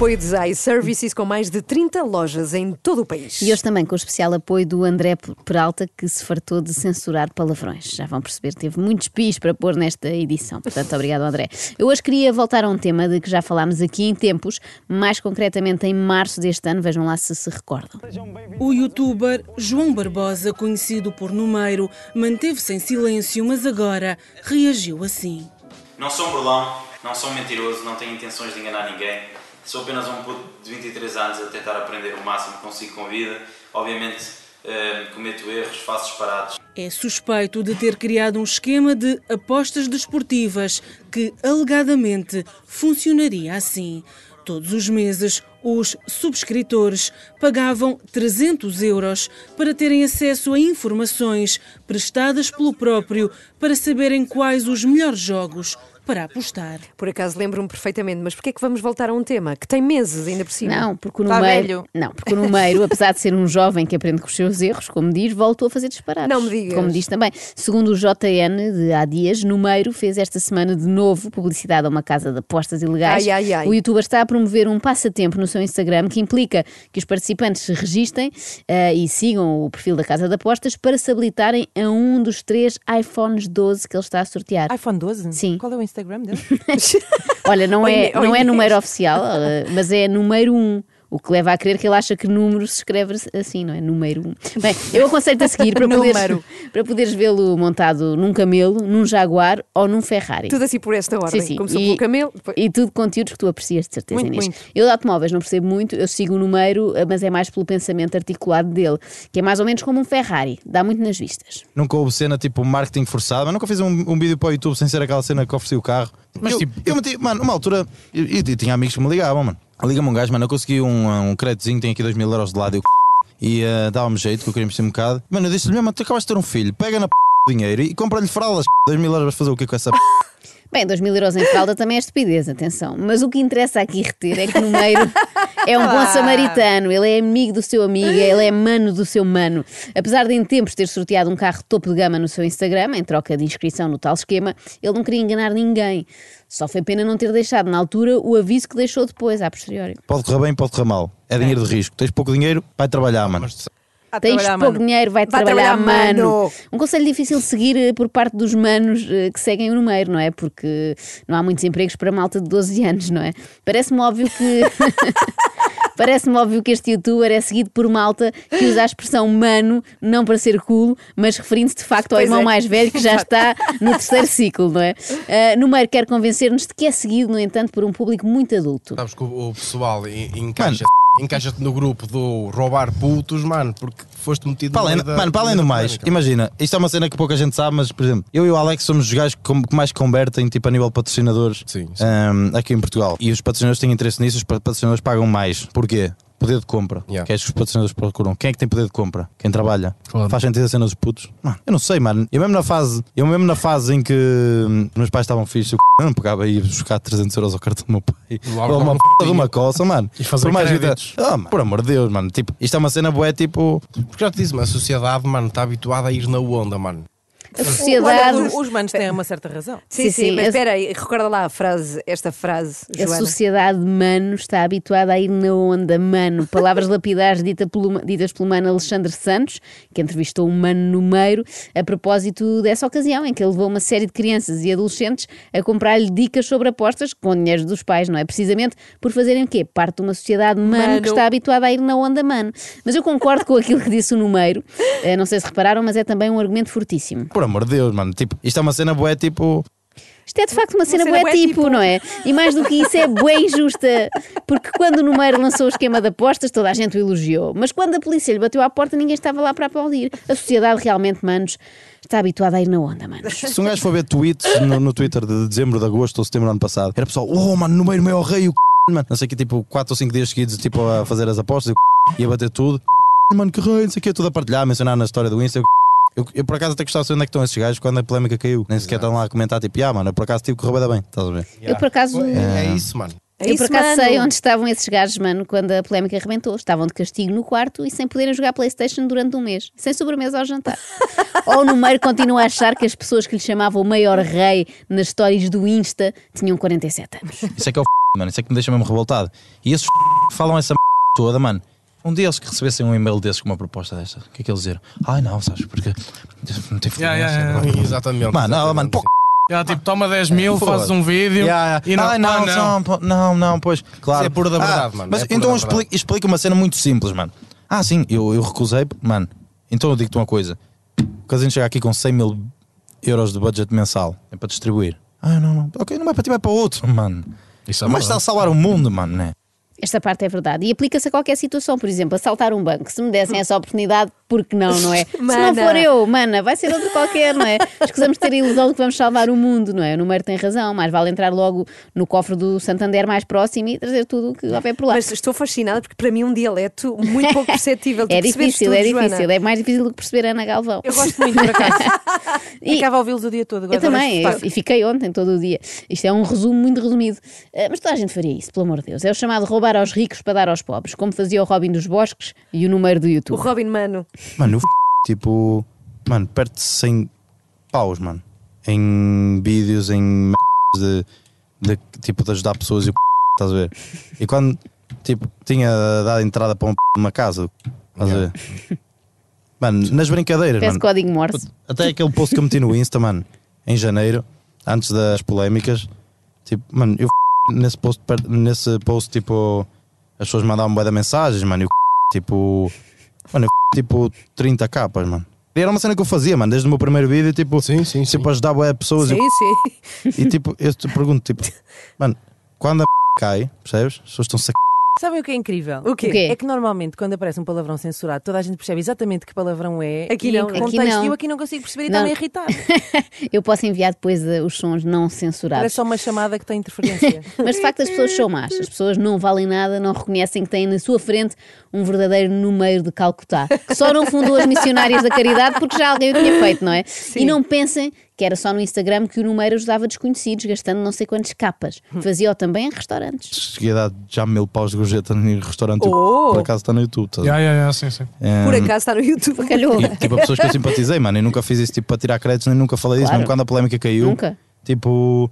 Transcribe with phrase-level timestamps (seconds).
[0.00, 3.42] Apoio de Zai Services, com mais de 30 lojas em todo o país.
[3.42, 7.30] E hoje também com o especial apoio do André Peralta, que se fartou de censurar
[7.34, 7.84] palavrões.
[7.84, 10.62] Já vão perceber, teve muitos pis para pôr nesta edição.
[10.62, 11.48] Portanto, obrigado, André.
[11.78, 14.58] Eu hoje queria voltar a um tema de que já falámos aqui em tempos,
[14.88, 16.80] mais concretamente em março deste ano.
[16.80, 18.00] Vejam lá se se recordam.
[18.58, 25.46] O youtuber João Barbosa, conhecido por Numeiro, manteve-se em silêncio, mas agora reagiu assim.
[25.98, 26.74] Não sou um burlão,
[27.04, 29.39] não sou um mentiroso, não tenho intenções de enganar ninguém.
[29.70, 33.06] Sou apenas um puto de 23 anos a tentar aprender o máximo que consigo com
[33.06, 33.40] a vida.
[33.72, 34.26] Obviamente,
[34.64, 36.58] eh, cometo erros, faço disparados.
[36.74, 44.02] É suspeito de ter criado um esquema de apostas desportivas que, alegadamente, funcionaria assim.
[44.44, 52.74] Todos os meses, os subscritores pagavam 300 euros para terem acesso a informações prestadas pelo
[52.74, 55.76] próprio para saberem quais os melhores jogos
[56.10, 56.80] para apostar.
[56.96, 59.80] Por acaso lembro-me perfeitamente, mas porquê é que vamos voltar a um tema que tem
[59.80, 60.74] meses ainda por cima?
[60.74, 61.84] Não, porque o Está Numeiro, velho.
[61.94, 64.88] não, porque o Numeiro, apesar de ser um jovem que aprende com os seus erros,
[64.88, 66.28] como diz, voltou a fazer disparados.
[66.28, 66.74] Não me digas.
[66.74, 67.30] Como diz também.
[67.54, 72.02] Segundo o JN de há dias, Numeiro fez esta semana de novo publicidade a uma
[72.02, 73.22] casa de apostas ilegais.
[73.28, 73.68] Ai, ai, ai.
[73.68, 77.62] O youtuber está a promover um passatempo no seu Instagram que implica que os participantes
[77.62, 78.32] se registem
[78.66, 82.42] eh, e sigam o perfil da casa de apostas para se habilitarem a um dos
[82.42, 84.74] três iPhones 12 que ele está a sortear.
[84.74, 85.32] iPhone 12?
[85.32, 85.56] Sim.
[85.56, 86.40] Qual é o Instagram dele?
[87.48, 90.82] Olha, não é, não é número oficial, eh, mas é número 1.
[91.10, 93.80] O que leva a crer que ele acha que número se escreve assim, não é?
[93.80, 94.20] Número
[94.56, 94.60] 1.
[94.60, 96.38] Bem, eu aconselho-te a seguir para poderes,
[96.72, 100.48] para poderes vê-lo montado num camelo, num jaguar ou num Ferrari.
[100.48, 101.40] Tudo assim por esta ordem.
[101.40, 101.56] Sim, sim.
[101.56, 102.32] Começou E- pelo camelo.
[102.32, 104.44] depois- E tudo conteúdos que tu aprecias de certeza, Muito, Inês.
[104.46, 104.58] muito.
[104.72, 108.14] Eu de automóveis não percebo muito, eu sigo o número, mas é mais pelo pensamento
[108.14, 108.98] articulado dele,
[109.32, 111.64] que é mais ou menos como um Ferrari, dá muito nas vistas.
[111.74, 114.76] Nunca houve cena tipo marketing forçado, mas nunca fiz um, um vídeo para o YouTube
[114.76, 116.12] sem ser aquela cena que ofereci o carro.
[116.40, 119.08] Mas, eu, tipo, eu meti, mano, uma altura, eu, eu- eu tinha amigos que me
[119.08, 119.58] ligavam, mano.
[119.82, 122.58] Liga-me um gajo, mano, eu consegui um, um créditozinho, tenho aqui 2 mil euros de
[122.58, 122.76] lado.
[122.76, 122.82] Eu,
[123.40, 125.22] e eh, dava-me jeito, que eu queria investir um bocado.
[125.30, 127.12] Mano, eu disse-lhe, mano, tu acabaste de ter um filho, pega na p
[127.48, 128.64] dinheiro e compra-lhe fraldas.
[128.86, 129.98] 2 mil euros vais fazer o quê com essa p?
[130.72, 132.94] Bem, 2 mil euros em fralda também é estupidez, atenção.
[132.96, 135.10] Mas o que interessa aqui reter é que o Numeiro
[135.66, 139.24] é um bom samaritano, ele é amigo do seu amigo, ele é mano do seu
[139.24, 139.64] mano.
[139.96, 143.02] Apesar de em tempos ter sorteado um carro topo de gama no seu Instagram, em
[143.02, 146.06] troca de inscrição no tal esquema, ele não queria enganar ninguém.
[146.48, 149.96] Só foi pena não ter deixado na altura o aviso que deixou depois, a posteriori.
[150.06, 151.10] Pode correr bem, pode correr mal.
[151.28, 151.96] É dinheiro de risco.
[151.96, 153.48] Tens pouco dinheiro, vai trabalhar, mano.
[154.12, 154.78] A Tens pouco mano.
[154.78, 156.28] dinheiro, vai, Vai trabalhar, trabalhar, mano.
[156.30, 156.52] mano.
[156.72, 160.10] Um conselho difícil de seguir eh, por parte dos manos eh, que seguem o número,
[160.12, 160.30] não é?
[160.30, 160.96] Porque
[161.28, 163.32] não há muitos empregos para malta de 12 anos, não é?
[163.64, 164.62] Parece-me óbvio que.
[165.96, 170.24] Parece-me óbvio que este youtuber é seguido por malta que usa a expressão mano, não
[170.24, 172.44] para ser cool, mas referindo-se de facto ao Pois irmão é.
[172.44, 174.94] mais velho que já está no terceiro ciclo, não é?
[175.56, 178.94] Uh, Número quer convencer-nos de que é seguido, no entanto, por um público muito adulto.
[178.96, 180.86] Sabes que o, o pessoal en- encaixa-
[181.18, 185.40] encaixa-te no grupo do roubar putos, mano, porque foste metido Para além, da- mano, para
[185.42, 188.24] além do mais, imagina, isto é uma cena que pouca gente sabe, mas por exemplo,
[188.32, 191.62] eu e o Alex somos os gajos que mais convertem tipo, a nível de patrocinadores
[191.66, 192.04] Sim, sim.
[192.04, 193.16] ahm, aqui em Portugal.
[193.18, 195.66] E os patrocinadores têm interesse nisso, os pa- patrocinadores pagam mais.
[195.72, 196.12] Porquê?
[196.40, 197.04] Poder de compra.
[197.06, 197.26] Yeah.
[197.26, 198.34] Que é isso que os patrocinadores procuram.
[198.34, 199.28] Quem é que tem poder de compra?
[199.38, 199.94] Quem trabalha.
[200.08, 200.30] Claro.
[200.30, 201.28] Faz sentido a cena dos putos?
[201.42, 202.26] Não, eu não sei, mano.
[202.32, 205.44] Eu mesmo na fase, eu mesmo na fase em que hum, os meus pais estavam
[205.44, 208.40] fixos, eu c- não pegava e ia buscar 300 euros ao cartão do meu pai.
[208.54, 210.10] Logo Ou uma logo p de uma coça, mano.
[210.18, 210.80] E fazer Por mais vida.
[210.94, 211.12] créditos.
[211.18, 212.30] Ah, mano, por amor de Deus, mano.
[212.30, 213.82] Tipo, isto é uma cena boa, tipo.
[214.08, 217.04] Porque já te disse, mano, a sociedade, mano, está habituada a ir na onda, mano.
[217.58, 218.38] A sociedade.
[218.38, 219.80] Os, os manos têm uma certa razão.
[219.88, 223.16] Sim, Sim, sim, sim, mas espera aí, recorda lá a frase, esta frase, A Joana.
[223.16, 226.46] sociedade mano está habituada a ir na onda, mano.
[226.46, 229.60] Palavras lapidares dita pelo- ditas pelo mano Alexandre Santos,
[229.94, 231.44] que entrevistou um mano número,
[231.74, 235.62] a propósito dessa ocasião em que ele levou uma série de crianças e adolescentes a
[235.62, 238.24] comprar-lhe dicas sobre apostas com dinheiro dos pais, não é?
[238.24, 239.64] Precisamente por fazerem o quê?
[239.64, 241.02] Parte de uma sociedade mano, Mano.
[241.02, 242.52] que está habituada a ir na onda mano.
[242.84, 244.62] Mas eu concordo com aquilo que disse o número.
[245.02, 247.26] Eh, Não sei se repararam, mas é também um argumento fortíssimo.
[247.40, 248.12] Por amor de Deus, mano.
[248.12, 249.64] Tipo, isto é uma cena boa, tipo.
[250.26, 251.70] Isto é de facto uma cena, cena bué bué tipo, tipo.
[251.70, 251.98] não é?
[252.26, 254.10] E mais do que isso, é bué injusta.
[254.46, 257.54] Porque quando o número lançou o esquema de apostas, toda a gente o elogiou.
[257.54, 260.10] Mas quando a polícia lhe bateu à porta, ninguém estava lá para aplaudir.
[260.28, 261.56] A sociedade realmente, manos,
[262.02, 263.32] está habituada a ir na onda, manos.
[263.38, 266.48] Se um gajo for ver tweets no, no Twitter de dezembro, de agosto ou setembro
[266.48, 268.92] do ano passado, era pessoal, oh mano, no meio meu rei, o c...
[268.92, 269.06] mano.
[269.08, 271.72] Não sei que, tipo, 4 ou 5 dias seguidos, tipo, a fazer as apostas, e
[271.72, 272.22] o c...
[272.22, 272.82] ia bater tudo.
[273.32, 275.42] Mano, que rei, não sei o que, tudo a partilhar, a mencionar na história do
[275.42, 275.62] Insta.
[276.16, 277.98] Eu, eu por acaso até gostava de saber onde é que estão esses gajos quando
[277.98, 278.66] a polémica caiu.
[278.68, 280.88] Nem sequer estão lá a comentar, tipo, ah, mano, eu por acaso tive que correr
[280.88, 281.46] bem, estás a ver?
[281.62, 283.14] Eu, por acaso, É, é isso, mano.
[283.38, 284.02] É eu isso, por acaso mano.
[284.02, 286.54] sei onde estavam esses gajos, mano, quando a polémica arrebentou.
[286.54, 290.38] Estavam de castigo no quarto e sem poderem jogar Playstation durante um mês, sem sobremesa
[290.38, 290.78] ao jantar.
[291.46, 294.66] Ou o número continua a achar que as pessoas que lhe chamavam o maior rei
[294.90, 297.42] nas stories do Insta tinham 47 anos.
[297.56, 298.18] Isso é que é o f...
[298.18, 298.28] mano.
[298.28, 299.30] Isso é que me deixa mesmo revoltado.
[299.64, 300.28] E esses f...
[300.28, 300.76] que falam essa m...
[301.16, 301.62] toda, mano.
[302.04, 304.44] Um dia eles que recebessem um e-mail desses com uma proposta desta, o que é
[304.44, 304.80] que eles dizeram?
[305.06, 305.92] Ai não, sabes, porque
[306.70, 307.80] não tem Yeah, yeah, yeah.
[307.80, 308.32] Exatamente.
[308.32, 309.02] Mano, não, mano, pô,
[309.50, 311.92] Já, tipo, toma 10 mil, fazes um vídeo Yeah, yeah.
[311.92, 314.22] e não, Ai, não, ah, não, pô, não, não, pois, claro.
[314.22, 316.76] Isso é pura da Ah, verdade, mano, Mas é então explica, explica uma cena muito
[316.76, 317.32] simples, mano.
[317.68, 319.28] Ah, sim, eu, eu recusei, mano.
[319.70, 320.58] Então eu digo-te uma coisa:
[320.98, 322.38] o casino chega aqui com 100 mil
[323.02, 324.96] euros de budget mensal, é para distribuir.
[325.20, 327.24] Ah, não, não, ok, não vai para ti, vai para outro, mano.
[327.68, 329.32] Isso é Mas está a salvar o mundo, mano, né?
[329.82, 330.66] Esta parte é verdade.
[330.66, 332.90] E aplica-se a qualquer situação, por exemplo, assaltar um banco.
[332.90, 335.04] Se me dessem essa oportunidade, por que não, não é?
[335.10, 335.62] Se não Mana.
[335.66, 337.58] for eu, mana, vai ser outro qualquer, não é?
[337.84, 339.94] Escusamos de ter a ilusão de que vamos salvar o mundo, não é?
[339.94, 343.78] O número tem razão, mais vale entrar logo no cofre do Santander mais próximo e
[343.78, 344.94] trazer tudo o que houver por lá.
[344.94, 348.06] Mas estou fascinada porque para mim é um dialeto muito pouco perceptível.
[348.08, 349.08] É difícil, tudo, é Joana.
[349.08, 349.30] difícil.
[349.30, 350.80] É mais difícil do que perceber Ana Galvão.
[350.84, 351.74] Eu gosto muito, por acaso.
[352.62, 353.64] E- Ficava a ouvi-los o dia todo.
[353.64, 355.58] Agora Eu também, eu- e fiquei ontem todo o dia.
[355.88, 357.18] Isto é um resumo muito resumido.
[357.52, 359.04] Eh, Mas toda a gente faria isso, pelo amor de Deus.
[359.04, 361.86] É o chamado roubar aos ricos para dar aos pobres, como fazia o Robin dos
[361.86, 363.40] Bosques e o número do O YouTube.
[363.40, 364.06] Robin Mano.
[364.36, 364.66] Mano, eu f...
[365.06, 365.64] tipo,
[366.08, 367.10] mano, perto de 100
[367.72, 368.22] paus, mano.
[368.66, 370.32] Em vídeos, em
[370.76, 371.04] de,
[371.60, 372.96] de tipo de ajudar pessoas e o c...
[373.32, 373.70] estás a ver?
[374.20, 374.58] E quando,
[375.02, 375.70] tipo, tinha
[376.04, 376.76] dado entrada para um p...
[376.98, 377.50] uma casa,
[377.94, 378.32] estás a ver?
[379.60, 380.80] Mano, nas brincadeiras, Peço mano.
[380.80, 381.50] código Morse.
[381.68, 383.24] Até aquele post que eu meti no Insta, mano,
[383.66, 384.24] em janeiro,
[384.66, 385.88] antes das polémicas,
[386.44, 387.58] tipo, mano, eu f...
[387.58, 389.66] nesse post, nesse post, tipo,
[390.18, 392.20] as pessoas mandavam bué de mensagens, mano, e eu f...
[392.20, 392.72] tipo,
[393.32, 393.52] mano, eu f...
[393.74, 395.24] tipo 30 capas, mano.
[395.54, 397.84] E era uma cena que eu fazia, mano, desde o meu primeiro vídeo, tipo, Sim,
[397.84, 398.16] sim, sim.
[398.18, 400.22] tipo, ajudar bué pessoas e, Sim, sim.
[400.22, 401.42] e, tipo, eu te pergunto, tipo,
[401.98, 402.16] mano,
[402.58, 402.86] quando a
[403.18, 403.94] cai, percebes?
[403.94, 404.54] As pessoas estão-se a
[404.98, 405.78] Sabem o que é incrível?
[405.84, 406.08] O quê?
[406.08, 406.28] O quê?
[406.30, 409.82] É que normalmente quando aparece um palavrão censurado, toda a gente percebe exatamente que palavrão
[409.82, 410.08] é.
[410.10, 410.88] Aqui e não, Aqui contexto.
[410.88, 411.04] não.
[411.04, 412.06] E eu aqui não consigo perceber e Não.
[412.06, 412.46] está-me a irritar.
[413.32, 415.60] Eu posso enviar depois eh, os sons não censurados.
[415.60, 417.22] Parece só uma chamada que tem interferência.
[417.42, 418.52] Mas de facto as pessoas são más.
[418.52, 421.34] As pessoas não valem nada, não reconhecem que têm na sua frente
[421.72, 423.46] um verdadeiro número de Calcutá.
[423.66, 426.72] Que só não fundou as missionárias da caridade porque já alguém o tinha feito, não
[426.72, 426.84] é?
[427.16, 430.92] E não pensem que era só no Instagram que o número ajudava desconhecidos, gastando não
[430.92, 431.80] sei quantas capas.
[432.02, 433.54] Fazia-o também em restaurantes.
[433.54, 436.28] cheguei a dar já mil paus de gorjeta no restaurante, Oh!
[436.32, 437.26] por acaso está no YouTube, a ver?
[437.28, 438.06] yeah, yeah, sim, sim.
[438.20, 439.36] É, Por acaso está no YouTube.
[439.48, 439.80] Calhou.
[439.80, 442.18] E, tipo, a pessoas que eu simpatizei, mano, eu nunca fiz isso tipo para tirar
[442.18, 443.20] créditos, nem nunca falei disso, Claro.
[443.20, 444.04] mesmo quando a polémica caiu.
[444.10, 444.36] Nunca.
[444.62, 445.30] Tipo,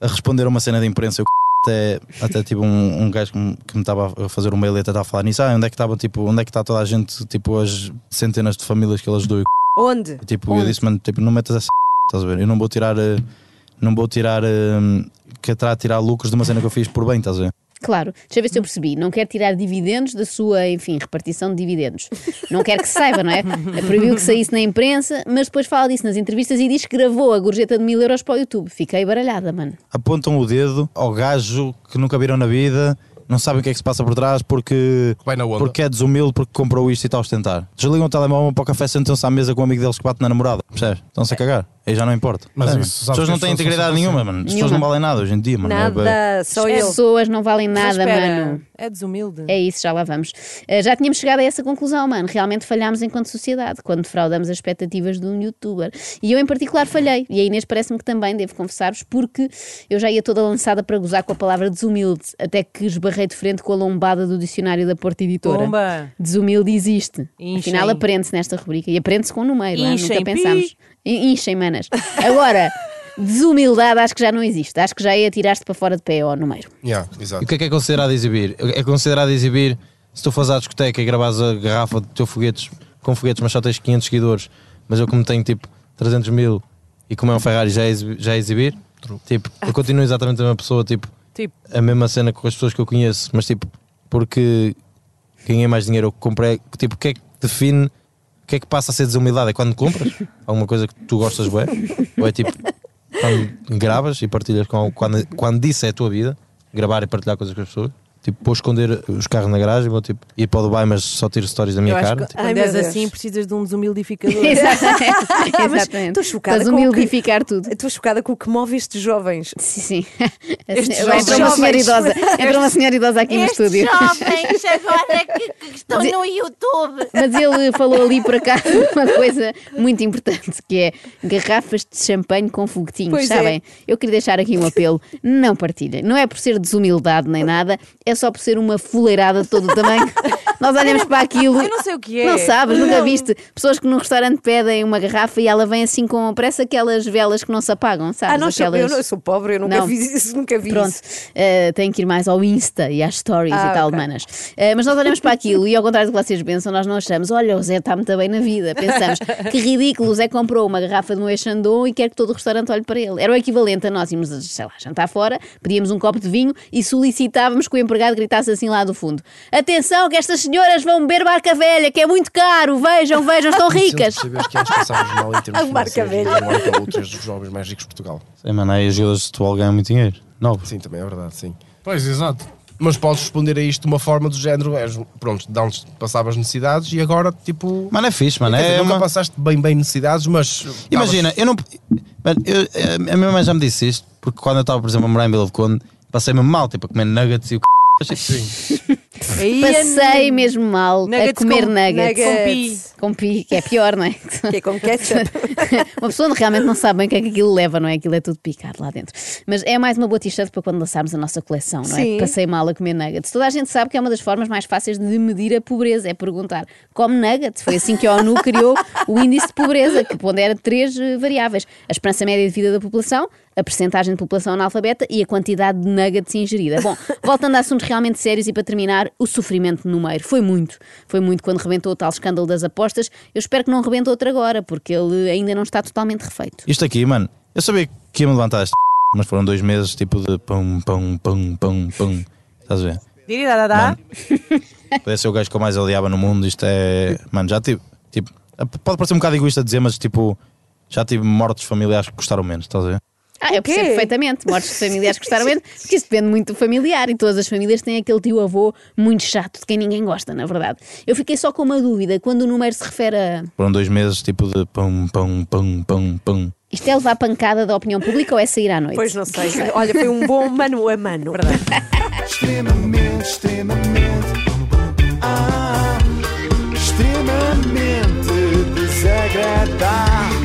[0.00, 1.26] a responder a uma cena de imprensa, eu
[1.62, 4.74] até, até tipo um, um gajo que me, que me estava a fazer um mail
[4.78, 6.50] e até estava a falar nisso, ah, onde é que estava, tipo, onde é que
[6.50, 9.42] está toda a gente, tipo, as centenas de famílias que ele ajudou.
[9.76, 10.12] Onde?
[10.22, 10.66] E, tipo, eu Onde?
[10.66, 11.68] disse, mano, tipo, não metas essa
[12.08, 12.40] estás a ver?
[12.40, 13.16] Eu não vou tirar, eh,
[13.80, 15.04] não vou tirar, eh,
[15.42, 17.44] que terá a tirar lucros de uma cena que eu fiz por bem, estás a
[17.44, 17.52] ver?
[17.82, 18.96] Claro, deixa eu ver se eu percebi.
[18.96, 22.08] Não quer tirar dividendos da sua, enfim, repartição de dividendos.
[22.50, 23.42] Não quer que se saiba, não é?
[23.86, 27.34] Proibiu que saísse na imprensa, mas depois fala disso nas entrevistas e diz que gravou
[27.34, 28.70] a gorjeta de mil euros para o YouTube.
[28.70, 29.74] Fiquei baralhada, mano.
[29.92, 32.96] Apontam o dedo ao gajo que nunca viram na vida,
[33.28, 35.58] não sabem o que é que se passa por trás porque, Vai na onda.
[35.58, 37.68] porque é desumilde, porque comprou isto e está a ostentar.
[37.76, 40.20] Desligam o telemóvel para o café, sentam-se à mesa com um amigo deles que bate
[40.20, 41.02] na namorada, percebes?
[41.08, 41.66] Estão-se a cagar.
[41.86, 42.48] Aí já não importa.
[42.54, 44.26] Mas É, isso, as pessoas não têm integridade são nenhuma, assim.
[44.26, 44.38] mano.
[44.40, 44.54] As Nenhuma.
[44.64, 45.72] pessoas não valem nada hoje em dia, mano.
[45.72, 48.60] É Nada, só As pessoas não valem nada, mano.
[48.78, 49.44] É desumilde.
[49.48, 50.30] É isso, já lá vamos.
[50.30, 52.28] Uh, já tínhamos chegado a essa conclusão, mano.
[52.30, 55.90] Realmente falhámos enquanto sociedade, quando defraudamos as expectativas de um youtuber.
[56.22, 57.26] E eu, em particular, falhei.
[57.28, 59.48] E a Inês parece-me que também, devo confessar-vos, porque
[59.88, 63.34] eu já ia toda lançada para gozar com a palavra desumilde, até que esbarrei de
[63.34, 65.58] frente com a lombada do dicionário da Porta Editora.
[65.58, 66.12] Bomba!
[66.18, 67.28] Desumilde existe.
[67.38, 67.72] Inchem.
[67.72, 68.90] Afinal, aprende-se nesta rubrica.
[68.90, 69.92] E aprende-se com um número, não?
[69.92, 70.76] Inchem, nunca pensámos.
[71.04, 71.88] Inchem, manas.
[72.24, 72.70] Agora,
[73.18, 74.78] desumildade acho que já não existe.
[74.78, 76.68] Acho que já é tirar-te para fora de pé ao número.
[76.84, 78.56] Yeah, E o que é que é considerado exibir?
[78.58, 79.78] É considerado exibir
[80.12, 82.70] se tu fores à discoteca e gravares a garrafa de teu foguetes
[83.02, 84.50] com foguetes, mas só tens 500 seguidores,
[84.88, 86.62] mas eu como tenho tipo 300 mil
[87.08, 88.16] e como é um Ferrari já é exibir?
[88.18, 88.76] Já é exibir?
[89.26, 92.72] Tipo, eu continuo exatamente a mesma pessoa, tipo, Tipo, a mesma cena com as pessoas
[92.72, 93.66] que eu conheço, mas tipo,
[94.08, 94.74] porque
[95.46, 98.58] ganhei mais dinheiro ou que comprei, tipo, o que é que define, o que é
[98.58, 99.50] que passa a ser desumildade?
[99.50, 100.14] É quando compras
[100.46, 101.66] alguma coisa que tu gostas, bué?
[102.18, 102.50] Ou é tipo,
[103.30, 106.36] quando gravas e partilhas com, quando, quando isso é a tua vida,
[106.72, 107.90] gravar e partilhar coisas com as pessoas?
[108.26, 111.28] Tipo, vou esconder os carros na garagem, vou tipo, ir para o Dubai, mas só
[111.28, 112.16] tiro stories da minha cara.
[112.16, 112.86] que Tipo, Ai, quando meu és Deus.
[112.86, 114.42] assim precisas de um desumidificador.
[114.44, 115.68] Exatamente.
[115.70, 117.70] Mas estou chocada com que- humildificar tudo.
[117.72, 119.54] Estou chocada com o que move estes jovens.
[119.58, 120.06] Sim, sim.
[120.66, 122.14] Estes Entra uma senhora idosa.
[122.36, 123.86] Entra uma senhora idosa aqui no estúdio.
[123.86, 127.06] jovens agora que, que estão no YouTube.
[127.14, 130.92] Mas ele falou ali por acaso uma coisa muito importante que é
[131.22, 133.36] garrafas de champanhe com foguetinhos, Pois é.
[133.36, 133.62] sabem?
[133.86, 136.02] Eu queria deixar aqui um apelo: não partilhem.
[136.02, 139.70] Não é por ser desumildade nem nada, é só por ser uma fuleirada de todo
[139.70, 140.10] o tamanho.
[140.60, 141.60] Nós olhamos para aquilo.
[141.62, 142.26] Eu não sei o que é.
[142.30, 146.06] Não sabes, nunca viste pessoas que num restaurante pedem uma garrafa e ela vem assim
[146.06, 146.32] com.
[146.34, 148.34] Parece aquelas velas que não se apagam, sabes?
[148.34, 148.80] Ah, não, Aquelas...
[148.80, 149.86] eu, não, eu sou pobre, eu nunca Não.
[149.86, 151.30] vi isso, nunca vi Pronto, isso.
[151.30, 153.98] uh, tem que ir mais ao Insta e às stories Ah, e tal, ok.
[153.98, 154.22] manas.
[154.24, 156.96] Uh, mas nós olhamos para aquilo e, ao contrário do que vocês pensam, nós não
[156.96, 158.74] achamos, olha, o Zé está muito bem na vida.
[158.74, 159.18] Pensamos,
[159.50, 162.32] que ridículo, o Zé comprou uma garrafa de Moët Chandon e quer que todo o
[162.32, 163.20] restaurante olhe para ele.
[163.22, 166.54] Era o equivalente a nós irmos, sei lá, jantar fora, pedíamos um copo de vinho
[166.72, 169.22] e solicitávamos que o empregado gritasse assim lá do fundo:
[169.52, 173.68] Atenção, que estas senhoras vão beber barca velha, que é muito caro, vejam, vejam, estão
[173.70, 174.14] ricas.
[174.14, 176.30] Sabes que passávamos mal em termos A velha.
[176.30, 178.20] para és dos jovens mais ricos de Portugal.
[178.44, 180.16] mano, aí as gilas de futebol ganham muito dinheiro.
[180.40, 180.64] Novo.
[180.66, 181.54] Sim, também é verdade, sim.
[181.82, 182.44] Pois, exato.
[182.78, 186.36] Mas podes responder a isto de uma forma do género, és, pronto, de antes passavas
[186.36, 187.88] necessidades e agora, tipo...
[187.90, 188.54] Mano, é fixe, mano.
[188.56, 189.00] Quer dizer, É nunca uma...
[189.00, 190.86] passaste bem, bem necessidades, mas...
[190.90, 191.56] Imagina, eu não.
[192.22, 192.68] Mano, eu,
[193.12, 195.26] a minha mãe já me disse isto, porque quando eu estava, por exemplo, a morar
[195.26, 195.80] em Vila de Conde,
[196.12, 197.62] passei-me mal, tipo, a comer nuggets e o c.
[199.60, 202.26] Passei mesmo mal a Nuggets comer com- nuggets.
[202.26, 202.94] nuggets.
[203.00, 204.10] Com pi, que é pior, não é?
[204.50, 205.30] Que é com ketchup.
[206.00, 207.94] uma pessoa realmente não sabe bem o que é que aquilo leva, não é?
[207.94, 209.14] Aquilo é tudo picado lá dentro.
[209.46, 212.16] Mas é mais uma boa t-shirt para quando lançarmos a nossa coleção, não Sim.
[212.16, 212.20] é?
[212.20, 213.30] Passei mal a comer nuggets.
[213.30, 216.08] Toda a gente sabe que é uma das formas mais fáceis de medir a pobreza,
[216.08, 217.62] é perguntar, come nuggets?
[217.62, 218.74] Foi assim que a ONU criou
[219.08, 221.66] o índice de pobreza, que pondera três variáveis.
[221.88, 225.80] A esperança média de vida da população, a percentagem de população analfabeta e a quantidade
[225.80, 226.80] de nuggets ingerida.
[226.82, 230.22] Bom, voltando a assuntos realmente sérios e para terminar, o sofrimento no meio.
[230.22, 230.78] Foi muito.
[231.08, 233.10] Foi muito quando rebentou o tal escândalo das apostas.
[233.34, 236.64] Eu espero que não rebente outro agora, porque ele ainda não está totalmente refeito.
[236.66, 238.74] Isto aqui, mano, eu sabia que ia me levantar este
[239.16, 242.24] mas foram dois meses tipo de pum, pum, pum, pum, pum.
[242.60, 243.00] Estás a ver?
[243.26, 243.96] Diridadadá.
[243.96, 244.62] Mano,
[245.02, 246.46] podia ser o gajo que eu mais odiava no mundo.
[246.46, 247.18] Isto é.
[247.30, 247.80] Mano, já tive.
[248.10, 248.30] Tipo,
[248.84, 250.38] pode parecer um bocado egoísta dizer, mas tipo,
[250.88, 252.98] já tive mortes familiares que gostaram menos, estás a ver?
[253.40, 254.46] Ah, eu percebo perfeitamente.
[254.46, 257.48] Mortes de familiares que gostaram menos, porque isso depende muito do familiar e todas as
[257.48, 260.78] famílias têm aquele tio avô muito chato, de quem ninguém gosta, na verdade.
[261.06, 263.44] Eu fiquei só com uma dúvida, quando o número se refere a.
[263.56, 266.50] Foram dois meses tipo de pum, pum, pum, pum, pum.
[266.72, 268.96] Isto é levar pancada da opinião pública ou é sair à noite?
[268.96, 269.50] Pois não sei.
[269.72, 271.32] Olha, foi um bom mano a mano.
[272.26, 274.46] Extremamente, extremamente.
[275.22, 275.96] Ah,
[276.74, 280.35] extremamente desagradável.